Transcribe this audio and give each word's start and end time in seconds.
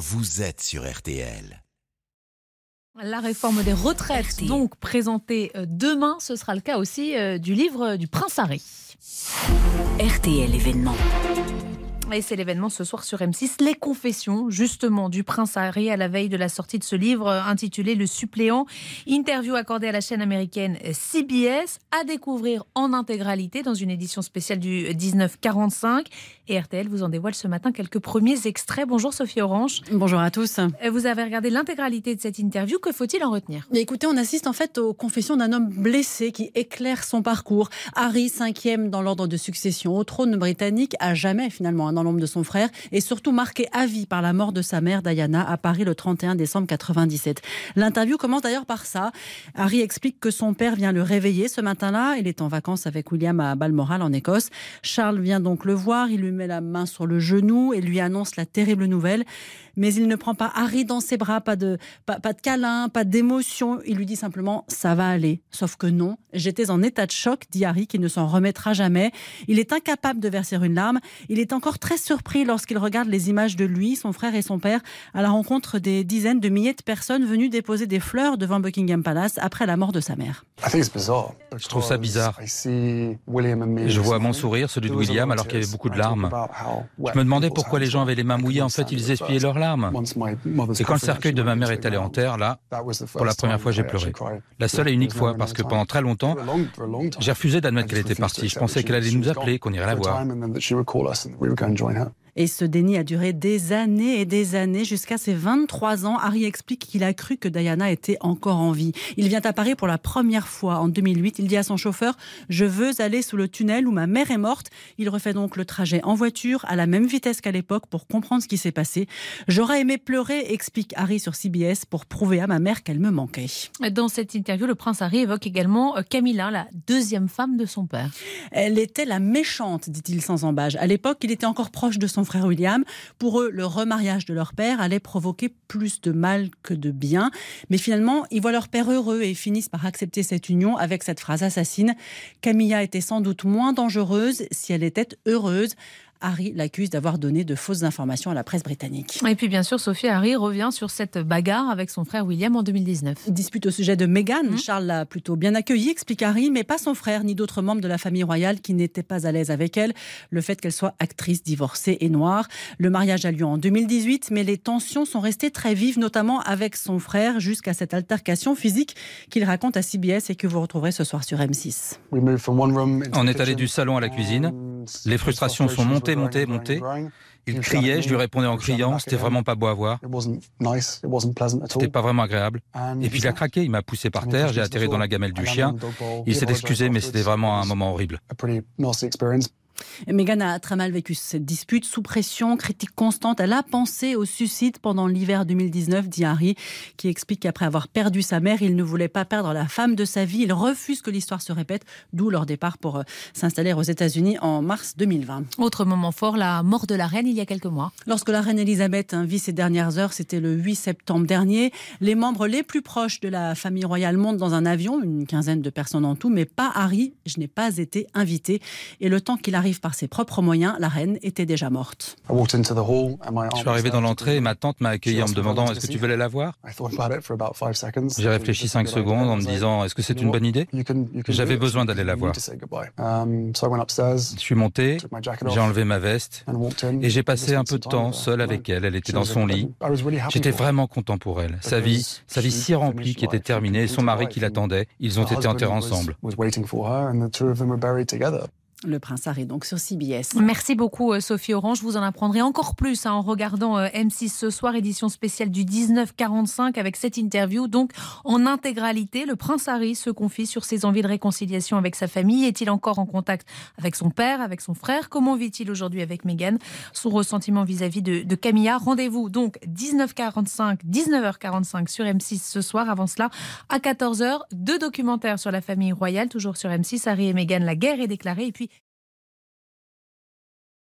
vous 0.00 0.40
êtes 0.40 0.62
sur 0.62 0.90
RTL. 0.90 1.62
La 3.02 3.20
réforme 3.20 3.62
des 3.62 3.74
retraites, 3.74 4.42
donc 4.46 4.74
présentée 4.76 5.52
euh, 5.54 5.66
demain, 5.68 6.16
ce 6.20 6.36
sera 6.36 6.54
le 6.54 6.62
cas 6.62 6.78
aussi 6.78 7.14
euh, 7.16 7.36
du 7.36 7.52
livre 7.52 7.96
du 7.96 8.08
Prince 8.08 8.38
Harry. 8.38 8.62
RTL 9.98 10.54
événement. 10.54 10.96
Et 12.12 12.22
c'est 12.22 12.34
l'événement 12.34 12.70
ce 12.70 12.82
soir 12.82 13.04
sur 13.04 13.18
M6, 13.18 13.62
les 13.62 13.74
confessions 13.74 14.50
justement 14.50 15.08
du 15.08 15.22
prince 15.22 15.56
Harry 15.56 15.90
à 15.90 15.96
la 15.96 16.08
veille 16.08 16.28
de 16.28 16.36
la 16.36 16.48
sortie 16.48 16.80
de 16.80 16.84
ce 16.84 16.96
livre 16.96 17.28
euh, 17.28 17.40
intitulé 17.42 17.94
Le 17.94 18.04
suppléant. 18.04 18.66
Interview 19.06 19.54
accordée 19.54 19.86
à 19.86 19.92
la 19.92 20.00
chaîne 20.00 20.20
américaine 20.20 20.76
CBS 20.92 21.78
à 21.92 22.02
découvrir 22.04 22.64
en 22.74 22.92
intégralité 22.94 23.62
dans 23.62 23.74
une 23.74 23.90
édition 23.90 24.22
spéciale 24.22 24.58
du 24.58 24.88
1945. 24.88 26.08
Et 26.48 26.58
RTL 26.58 26.88
vous 26.88 27.04
en 27.04 27.08
dévoile 27.08 27.34
ce 27.34 27.46
matin 27.46 27.70
quelques 27.70 28.00
premiers 28.00 28.44
extraits. 28.48 28.88
Bonjour 28.88 29.14
Sophie 29.14 29.40
Orange. 29.40 29.82
Bonjour 29.92 30.18
à 30.18 30.32
tous. 30.32 30.58
Euh, 30.58 30.90
vous 30.90 31.06
avez 31.06 31.22
regardé 31.22 31.48
l'intégralité 31.48 32.16
de 32.16 32.20
cette 32.20 32.40
interview. 32.40 32.80
Que 32.80 32.90
faut-il 32.90 33.22
en 33.22 33.30
retenir? 33.30 33.68
Écoutez, 33.72 34.08
on 34.08 34.16
assiste 34.16 34.48
en 34.48 34.52
fait 34.52 34.78
aux 34.78 34.94
confessions 34.94 35.36
d'un 35.36 35.52
homme 35.52 35.68
blessé 35.68 36.32
qui 36.32 36.50
éclaire 36.56 37.04
son 37.04 37.22
parcours. 37.22 37.70
Harry, 37.94 38.28
cinquième 38.28 38.90
dans 38.90 39.00
l'ordre 39.00 39.28
de 39.28 39.36
succession 39.36 39.96
au 39.96 40.02
trône 40.02 40.36
britannique, 40.36 40.96
a 40.98 41.14
jamais 41.14 41.50
finalement 41.50 41.86
un 41.86 41.99
l'ombre 42.02 42.20
de 42.20 42.26
son 42.26 42.44
frère 42.44 42.68
et 42.92 43.00
surtout 43.00 43.32
marqué 43.32 43.66
à 43.72 43.86
vie 43.86 44.06
par 44.06 44.22
la 44.22 44.32
mort 44.32 44.52
de 44.52 44.62
sa 44.62 44.80
mère 44.80 45.02
Diana 45.02 45.48
à 45.48 45.56
Paris 45.56 45.84
le 45.84 45.94
31 45.94 46.34
décembre 46.34 46.66
97. 46.66 47.42
L'interview 47.76 48.16
commence 48.16 48.42
d'ailleurs 48.42 48.66
par 48.66 48.86
ça. 48.86 49.12
Harry 49.54 49.80
explique 49.80 50.20
que 50.20 50.30
son 50.30 50.54
père 50.54 50.76
vient 50.76 50.92
le 50.92 51.02
réveiller 51.02 51.48
ce 51.48 51.60
matin-là. 51.60 52.16
Il 52.18 52.26
est 52.26 52.42
en 52.42 52.48
vacances 52.48 52.86
avec 52.86 53.12
William 53.12 53.40
à 53.40 53.54
Balmoral 53.54 54.02
en 54.02 54.12
Écosse. 54.12 54.50
Charles 54.82 55.20
vient 55.20 55.40
donc 55.40 55.64
le 55.64 55.74
voir. 55.74 56.10
Il 56.10 56.20
lui 56.20 56.32
met 56.32 56.46
la 56.46 56.60
main 56.60 56.86
sur 56.86 57.06
le 57.06 57.18
genou 57.18 57.72
et 57.72 57.80
lui 57.80 58.00
annonce 58.00 58.36
la 58.36 58.46
terrible 58.46 58.84
nouvelle 58.84 59.24
mais 59.80 59.94
il 59.94 60.06
ne 60.06 60.14
prend 60.14 60.34
pas 60.34 60.52
Harry 60.54 60.84
dans 60.84 61.00
ses 61.00 61.16
bras, 61.16 61.40
pas 61.40 61.56
de, 61.56 61.78
pas, 62.04 62.18
de 62.18 62.40
câlin, 62.40 62.90
pas 62.90 63.04
d'émotion. 63.04 63.80
Il 63.86 63.96
lui 63.96 64.04
dit 64.04 64.14
simplement 64.14 64.66
ça 64.68 64.94
va 64.94 65.08
aller. 65.08 65.40
Sauf 65.50 65.76
que 65.76 65.86
non, 65.86 66.18
j'étais 66.34 66.70
en 66.70 66.82
état 66.82 67.06
de 67.06 67.10
choc, 67.10 67.44
dit 67.50 67.64
Harry, 67.64 67.86
qui 67.86 67.98
ne 67.98 68.06
s'en 68.06 68.26
remettra 68.26 68.74
jamais. 68.74 69.10
Il 69.48 69.58
est 69.58 69.72
incapable 69.72 70.20
de 70.20 70.28
verser 70.28 70.56
une 70.56 70.74
larme. 70.74 71.00
Il 71.30 71.38
est 71.38 71.54
encore 71.54 71.78
très 71.78 71.96
surpris 71.96 72.44
lorsqu'il 72.44 72.76
regarde 72.76 73.08
les 73.08 73.30
images 73.30 73.56
de 73.56 73.64
lui, 73.64 73.96
son 73.96 74.12
frère 74.12 74.34
et 74.34 74.42
son 74.42 74.58
père 74.58 74.80
à 75.14 75.22
la 75.22 75.30
rencontre 75.30 75.78
des 75.78 76.04
dizaines 76.04 76.40
de 76.40 76.50
milliers 76.50 76.74
de 76.74 76.82
personnes 76.82 77.24
venues 77.24 77.48
déposer 77.48 77.86
des 77.86 78.00
fleurs 78.00 78.36
devant 78.36 78.60
Buckingham 78.60 79.02
Palace 79.02 79.38
après 79.38 79.64
la 79.64 79.78
mort 79.78 79.92
de 79.92 80.00
sa 80.00 80.14
mère. 80.14 80.44
Je 81.56 81.68
trouve 81.68 81.84
ça 81.84 81.96
bizarre. 81.96 82.38
Je 82.44 84.00
vois 84.00 84.18
mon 84.18 84.34
sourire, 84.34 84.68
celui 84.68 84.90
de 84.90 84.94
William, 84.94 85.30
alors 85.30 85.48
qu'il 85.48 85.58
y 85.58 85.62
avait 85.62 85.72
beaucoup 85.72 85.88
de 85.88 85.96
larmes. 85.96 86.28
Je 86.98 87.18
me 87.18 87.24
demandais 87.24 87.48
pourquoi 87.48 87.78
les 87.78 87.86
gens 87.86 88.02
avaient 88.02 88.14
les 88.14 88.24
mains 88.24 88.36
mouillées. 88.36 88.60
En 88.60 88.68
fait, 88.68 88.92
ils 88.92 89.10
essuyaient 89.10 89.38
leurs 89.38 89.58
larmes. 89.58 89.69
Et 90.78 90.84
quand 90.84 90.94
le 90.94 90.98
cercueil 90.98 91.32
de 91.32 91.42
ma 91.42 91.56
mère 91.56 91.70
est 91.70 91.84
allé 91.86 91.96
en 91.96 92.08
terre, 92.08 92.38
là, 92.38 92.58
pour 93.12 93.24
la 93.24 93.34
première 93.34 93.60
fois, 93.60 93.72
j'ai 93.72 93.84
pleuré. 93.84 94.12
La 94.58 94.68
seule 94.68 94.88
et 94.88 94.92
unique 94.92 95.12
fois, 95.12 95.34
parce 95.34 95.52
que 95.52 95.62
pendant 95.62 95.86
très 95.86 96.02
longtemps, 96.02 96.36
j'ai 97.18 97.32
refusé 97.32 97.60
d'admettre 97.60 97.88
qu'elle 97.88 97.98
était 97.98 98.14
partie. 98.14 98.48
Je 98.48 98.58
pensais 98.58 98.82
qu'elle 98.82 98.96
allait 98.96 99.10
nous 99.10 99.28
appeler, 99.28 99.58
qu'on 99.58 99.72
irait 99.72 99.86
la 99.86 99.94
voir. 99.94 100.24
Et 102.36 102.46
ce 102.46 102.64
déni 102.64 102.96
a 102.96 103.04
duré 103.04 103.32
des 103.32 103.72
années 103.72 104.20
et 104.20 104.24
des 104.24 104.54
années, 104.54 104.84
jusqu'à 104.84 105.18
ses 105.18 105.34
23 105.34 106.06
ans. 106.06 106.18
Harry 106.18 106.44
explique 106.44 106.86
qu'il 106.86 107.04
a 107.04 107.12
cru 107.14 107.36
que 107.36 107.48
Diana 107.48 107.90
était 107.90 108.16
encore 108.20 108.58
en 108.58 108.72
vie. 108.72 108.92
Il 109.16 109.28
vient 109.28 109.40
à 109.42 109.52
Paris 109.52 109.74
pour 109.74 109.88
la 109.88 109.98
première 109.98 110.48
fois 110.48 110.78
en 110.78 110.88
2008. 110.88 111.38
Il 111.38 111.46
dit 111.46 111.56
à 111.56 111.62
son 111.62 111.76
chauffeur 111.76 112.16
Je 112.48 112.64
veux 112.64 113.00
aller 113.00 113.22
sous 113.22 113.36
le 113.36 113.48
tunnel 113.48 113.86
où 113.86 113.90
ma 113.90 114.06
mère 114.06 114.30
est 114.30 114.38
morte. 114.38 114.68
Il 114.98 115.08
refait 115.08 115.32
donc 115.32 115.56
le 115.56 115.64
trajet 115.64 116.00
en 116.04 116.14
voiture 116.14 116.64
à 116.68 116.76
la 116.76 116.86
même 116.86 117.06
vitesse 117.06 117.40
qu'à 117.40 117.52
l'époque 117.52 117.86
pour 117.86 118.06
comprendre 118.06 118.42
ce 118.42 118.48
qui 118.48 118.58
s'est 118.58 118.72
passé. 118.72 119.06
J'aurais 119.48 119.80
aimé 119.80 119.98
pleurer, 119.98 120.52
explique 120.52 120.92
Harry 120.96 121.20
sur 121.20 121.34
CBS, 121.34 121.84
pour 121.88 122.06
prouver 122.06 122.40
à 122.40 122.46
ma 122.46 122.58
mère 122.58 122.82
qu'elle 122.82 123.00
me 123.00 123.10
manquait. 123.10 123.46
Dans 123.90 124.08
cette 124.08 124.34
interview, 124.34 124.66
le 124.66 124.74
prince 124.74 125.02
Harry 125.02 125.18
évoque 125.20 125.46
également 125.46 125.96
euh, 125.96 126.02
Camilla, 126.08 126.50
la 126.50 126.66
deuxième 126.86 127.28
femme 127.28 127.56
de 127.56 127.66
son 127.66 127.86
père. 127.86 128.10
Elle 128.50 128.78
était 128.78 129.04
la 129.04 129.18
méchante, 129.18 129.90
dit-il 129.90 130.22
sans 130.22 130.44
embâge. 130.44 130.76
À 130.76 130.86
l'époque, 130.86 131.18
il 131.22 131.30
était 131.30 131.46
encore 131.46 131.70
proche 131.70 131.98
de 131.98 132.06
son 132.06 132.24
frère 132.30 132.46
William. 132.46 132.84
Pour 133.18 133.40
eux, 133.40 133.50
le 133.52 133.66
remariage 133.66 134.24
de 134.24 134.32
leur 134.32 134.52
père 134.52 134.80
allait 134.80 135.00
provoquer 135.00 135.52
plus 135.66 136.00
de 136.00 136.12
mal 136.12 136.50
que 136.62 136.74
de 136.74 136.92
bien. 136.92 137.32
Mais 137.70 137.76
finalement, 137.76 138.24
ils 138.30 138.40
voient 138.40 138.52
leur 138.52 138.68
père 138.68 138.88
heureux 138.88 139.22
et 139.22 139.34
finissent 139.34 139.68
par 139.68 139.84
accepter 139.84 140.22
cette 140.22 140.48
union 140.48 140.76
avec 140.76 141.02
cette 141.02 141.18
phrase 141.18 141.42
assassine. 141.42 141.96
Camilla 142.40 142.84
était 142.84 143.00
sans 143.00 143.20
doute 143.20 143.42
moins 143.42 143.72
dangereuse 143.72 144.44
si 144.52 144.72
elle 144.72 144.84
était 144.84 145.08
heureuse. 145.26 145.74
Harry 146.20 146.52
l'accuse 146.54 146.90
d'avoir 146.90 147.18
donné 147.18 147.44
de 147.44 147.54
fausses 147.54 147.82
informations 147.82 148.30
à 148.30 148.34
la 148.34 148.44
presse 148.44 148.62
britannique. 148.62 149.20
Et 149.26 149.34
puis 149.34 149.48
bien 149.48 149.62
sûr, 149.62 149.80
Sophie 149.80 150.08
Harry 150.08 150.36
revient 150.36 150.70
sur 150.72 150.90
cette 150.90 151.18
bagarre 151.18 151.70
avec 151.70 151.90
son 151.90 152.04
frère 152.04 152.26
William 152.26 152.54
en 152.56 152.62
2019. 152.62 153.30
Dispute 153.30 153.66
au 153.66 153.70
sujet 153.70 153.96
de 153.96 154.06
Meghan. 154.06 154.44
Mmh. 154.50 154.58
Charles 154.58 154.84
l'a 154.84 155.06
plutôt 155.06 155.36
bien 155.36 155.54
accueilli, 155.54 155.90
explique 155.90 156.22
Harry, 156.22 156.50
mais 156.50 156.64
pas 156.64 156.78
son 156.78 156.94
frère 156.94 157.24
ni 157.24 157.34
d'autres 157.34 157.62
membres 157.62 157.80
de 157.80 157.88
la 157.88 157.98
famille 157.98 158.22
royale 158.22 158.60
qui 158.60 158.74
n'étaient 158.74 159.02
pas 159.02 159.26
à 159.26 159.32
l'aise 159.32 159.50
avec 159.50 159.76
elle. 159.76 159.92
Le 160.30 160.40
fait 160.40 160.60
qu'elle 160.60 160.72
soit 160.72 160.94
actrice, 160.98 161.42
divorcée 161.42 161.98
et 162.00 162.08
noire. 162.08 162.48
Le 162.78 162.90
mariage 162.90 163.24
a 163.24 163.32
lieu 163.32 163.44
en 163.44 163.58
2018, 163.58 164.30
mais 164.30 164.44
les 164.44 164.58
tensions 164.58 165.04
sont 165.04 165.20
restées 165.20 165.50
très 165.50 165.74
vives, 165.74 165.98
notamment 165.98 166.40
avec 166.40 166.76
son 166.76 166.98
frère, 166.98 167.40
jusqu'à 167.40 167.72
cette 167.72 167.94
altercation 167.94 168.54
physique 168.54 168.96
qu'il 169.30 169.44
raconte 169.44 169.76
à 169.76 169.82
CBS 169.82 170.30
et 170.30 170.34
que 170.34 170.46
vous 170.46 170.60
retrouverez 170.60 170.92
ce 170.92 171.04
soir 171.04 171.24
sur 171.24 171.38
M6. 171.38 171.98
On 172.12 173.26
est 173.26 173.40
allé 173.40 173.54
du 173.54 173.68
salon 173.68 173.96
à 173.96 174.00
la 174.00 174.08
cuisine. 174.08 174.52
Les 175.04 175.18
frustrations 175.18 175.68
sont 175.68 175.84
montées 175.84 176.09
monter, 176.16 176.46
monter, 176.46 176.80
Il 177.46 177.60
criait, 177.60 178.02
je 178.02 178.08
lui 178.08 178.16
répondais 178.16 178.46
en 178.46 178.56
criant, 178.56 178.98
c'était 178.98 179.16
vraiment 179.16 179.42
pas 179.42 179.54
beau 179.54 179.66
à 179.66 179.74
voir. 179.74 179.98
C'était 181.68 181.88
pas 181.88 182.02
vraiment 182.02 182.22
agréable. 182.22 182.60
Et 183.00 183.08
puis 183.08 183.18
il 183.20 183.26
a 183.26 183.32
craqué, 183.32 183.62
il 183.62 183.70
m'a 183.70 183.82
poussé 183.82 184.10
par 184.10 184.28
terre, 184.28 184.52
j'ai 184.52 184.60
atterri 184.60 184.88
dans 184.88 184.98
la 184.98 185.08
gamelle 185.08 185.32
du 185.32 185.46
chien. 185.46 185.74
Il 186.26 186.34
s'est 186.36 186.50
excusé, 186.50 186.88
mais 186.90 187.00
c'était 187.00 187.22
vraiment 187.22 187.60
un 187.60 187.64
moment 187.64 187.92
horrible. 187.92 188.20
Meghan 190.06 190.40
a 190.40 190.58
très 190.58 190.76
mal 190.76 190.90
vécu 190.92 191.14
cette 191.14 191.44
dispute, 191.44 191.84
sous 191.84 192.02
pression, 192.02 192.56
critique 192.56 192.94
constante. 192.94 193.40
Elle 193.40 193.52
a 193.52 193.62
pensé 193.62 194.16
au 194.16 194.24
suicide 194.24 194.78
pendant 194.78 195.06
l'hiver 195.06 195.46
2019, 195.46 196.08
dit 196.08 196.24
Harry, 196.24 196.56
qui 196.96 197.08
explique 197.08 197.40
qu'après 197.40 197.66
avoir 197.66 197.88
perdu 197.88 198.22
sa 198.22 198.40
mère, 198.40 198.62
il 198.62 198.76
ne 198.76 198.82
voulait 198.82 199.08
pas 199.08 199.24
perdre 199.24 199.52
la 199.52 199.66
femme 199.66 199.94
de 199.94 200.04
sa 200.04 200.24
vie. 200.24 200.42
Il 200.42 200.52
refuse 200.52 201.02
que 201.02 201.10
l'histoire 201.10 201.42
se 201.42 201.52
répète, 201.52 201.84
d'où 202.12 202.30
leur 202.30 202.46
départ 202.46 202.78
pour 202.78 202.96
euh, 202.96 203.02
s'installer 203.32 203.72
aux 203.72 203.82
États-Unis 203.82 204.38
en 204.40 204.62
mars 204.62 204.94
2020. 204.96 205.58
Autre 205.58 205.84
moment 205.84 206.12
fort, 206.12 206.36
la 206.36 206.62
mort 206.62 206.86
de 206.86 206.94
la 206.94 207.06
reine 207.06 207.26
il 207.26 207.34
y 207.34 207.40
a 207.40 207.46
quelques 207.46 207.66
mois. 207.66 207.92
Lorsque 208.06 208.28
la 208.30 208.40
reine 208.40 208.58
Elisabeth 208.58 209.14
vit 209.14 209.38
ses 209.38 209.52
dernières 209.52 209.98
heures, 209.98 210.12
c'était 210.12 210.40
le 210.40 210.54
8 210.54 210.74
septembre 210.74 211.26
dernier. 211.26 211.72
Les 212.00 212.14
membres 212.14 212.46
les 212.46 212.62
plus 212.62 212.82
proches 212.82 213.20
de 213.20 213.28
la 213.28 213.54
famille 213.54 213.84
royale 213.84 214.16
montent 214.16 214.38
dans 214.38 214.54
un 214.54 214.66
avion, 214.66 215.02
une 215.02 215.26
quinzaine 215.26 215.62
de 215.62 215.70
personnes 215.70 216.04
en 216.04 216.16
tout, 216.16 216.30
mais 216.30 216.44
pas 216.44 216.70
Harry. 216.74 217.14
Je 217.26 217.38
n'ai 217.38 217.48
pas 217.48 217.76
été 217.76 218.06
invité. 218.14 218.60
Et 219.00 219.08
le 219.08 219.20
temps 219.20 219.36
qu'il 219.36 219.54
arrive 219.60 219.80
par 219.80 219.94
ses 219.94 220.08
propres 220.08 220.40
moyens, 220.40 220.74
la 220.78 220.88
reine 220.88 221.18
était 221.22 221.46
déjà 221.46 221.68
morte. 221.70 222.16
Je 222.28 223.58
suis 223.58 223.68
arrivé 223.68 223.90
dans 223.90 224.00
l'entrée 224.00 224.36
et 224.36 224.40
ma 224.40 224.54
tante 224.54 224.80
m'a 224.80 224.90
accueilli 224.90 225.22
en 225.22 225.28
me 225.28 225.34
demandant 225.34 225.70
est-ce 225.70 225.80
que 225.80 225.92
tu 225.92 225.98
veux 225.98 226.06
aller 226.06 226.16
la 226.16 226.28
voir? 226.28 226.58
J'ai 228.18 228.28
réfléchi 228.28 228.68
5 228.68 228.88
secondes 228.88 229.28
en 229.28 229.36
me 229.36 229.42
disant 229.42 229.84
est-ce 229.84 229.94
que 229.94 230.02
c'est 230.02 230.20
une 230.20 230.30
bonne 230.30 230.46
idée? 230.46 230.66
J'avais 231.28 231.56
besoin 231.56 231.84
d'aller 231.84 232.04
la 232.04 232.14
voir. 232.14 232.34
Um, 232.98 233.52
je 233.54 234.38
suis 234.38 234.54
monté, 234.54 234.96
j'ai 235.52 235.60
enlevé 235.60 235.84
ma 235.84 235.98
veste 235.98 236.46
et 237.02 237.10
j'ai 237.10 237.22
passé 237.22 237.54
un 237.54 237.64
peu 237.64 237.78
de 237.78 237.88
temps 237.88 238.12
seul 238.12 238.40
avec 238.40 238.68
elle. 238.68 238.84
Elle 238.86 238.96
était 238.96 239.12
dans 239.12 239.24
son 239.24 239.46
lit. 239.46 239.70
J'étais 240.30 240.50
vraiment 240.50 240.86
content 240.86 241.18
pour 241.18 241.42
elle. 241.42 241.58
Sa 241.60 241.80
vie, 241.80 242.06
sa 242.26 242.40
vie 242.40 242.50
si 242.50 242.74
remplie 242.74 243.14
qui 243.14 243.26
était 243.26 243.40
terminée 243.40 243.82
et 243.82 243.88
son 243.88 244.02
mari 244.02 244.28
qui 244.28 244.40
l'attendait, 244.40 244.86
ils 245.00 245.20
ont 245.20 245.24
été 245.24 245.46
enterrés 245.46 245.72
ensemble. 245.72 246.16
Le 248.86 248.98
prince 248.98 249.26
Harry, 249.26 249.44
donc 249.44 249.66
sur 249.66 249.78
CBS. 249.78 250.36
Merci 250.36 250.74
beaucoup, 250.74 251.12
euh, 251.12 251.20
Sophie 251.20 251.52
Orange. 251.52 251.82
Vous 251.82 251.98
en 251.98 252.02
apprendrez 252.02 252.40
encore 252.40 252.74
plus 252.74 253.04
hein, 253.04 253.12
en 253.12 253.20
regardant 253.20 253.76
euh, 253.76 253.88
M6 253.88 254.30
ce 254.30 254.48
soir, 254.48 254.74
édition 254.74 255.10
spéciale 255.10 255.50
du 255.50 255.66
1945, 255.66 256.78
avec 256.78 256.96
cette 256.96 257.18
interview. 257.18 257.68
Donc, 257.68 257.92
en 258.24 258.46
intégralité, 258.46 259.26
le 259.26 259.36
prince 259.36 259.68
Harry 259.68 259.94
se 259.94 260.08
confie 260.08 260.46
sur 260.46 260.64
ses 260.64 260.86
envies 260.86 261.02
de 261.02 261.08
réconciliation 261.08 261.76
avec 261.76 261.94
sa 261.94 262.08
famille. 262.08 262.46
Est-il 262.46 262.70
encore 262.70 262.98
en 262.98 263.04
contact 263.04 263.46
avec 263.76 263.96
son 263.96 264.08
père, 264.08 264.40
avec 264.40 264.62
son 264.62 264.72
frère? 264.72 265.10
Comment 265.10 265.36
vit-il 265.36 265.70
aujourd'hui 265.70 266.00
avec 266.00 266.24
Meghan? 266.24 266.56
Son 266.94 267.10
ressentiment 267.10 267.64
vis-à-vis 267.64 268.00
de, 268.00 268.34
Camilla. 268.34 268.78
Rendez-vous 268.78 269.28
donc 269.28 269.58
19h45, 269.66 270.78
19h45 270.90 271.86
sur 271.88 272.06
M6 272.06 272.40
ce 272.42 272.62
soir. 272.62 272.88
Avant 272.88 273.06
cela, 273.06 273.28
à 273.68 273.76
14h, 273.76 274.38
deux 274.52 274.78
documentaires 274.78 275.38
sur 275.38 275.50
la 275.50 275.60
famille 275.60 275.92
royale, 275.92 276.30
toujours 276.30 276.56
sur 276.56 276.70
M6. 276.70 277.06
Harry 277.06 277.28
et 277.28 277.34
Meghan, 277.34 277.58
la 277.58 277.76
guerre 277.76 278.00
est 278.00 278.08
déclarée. 278.08 278.46
Et 278.46 278.52
puis, 278.52 278.69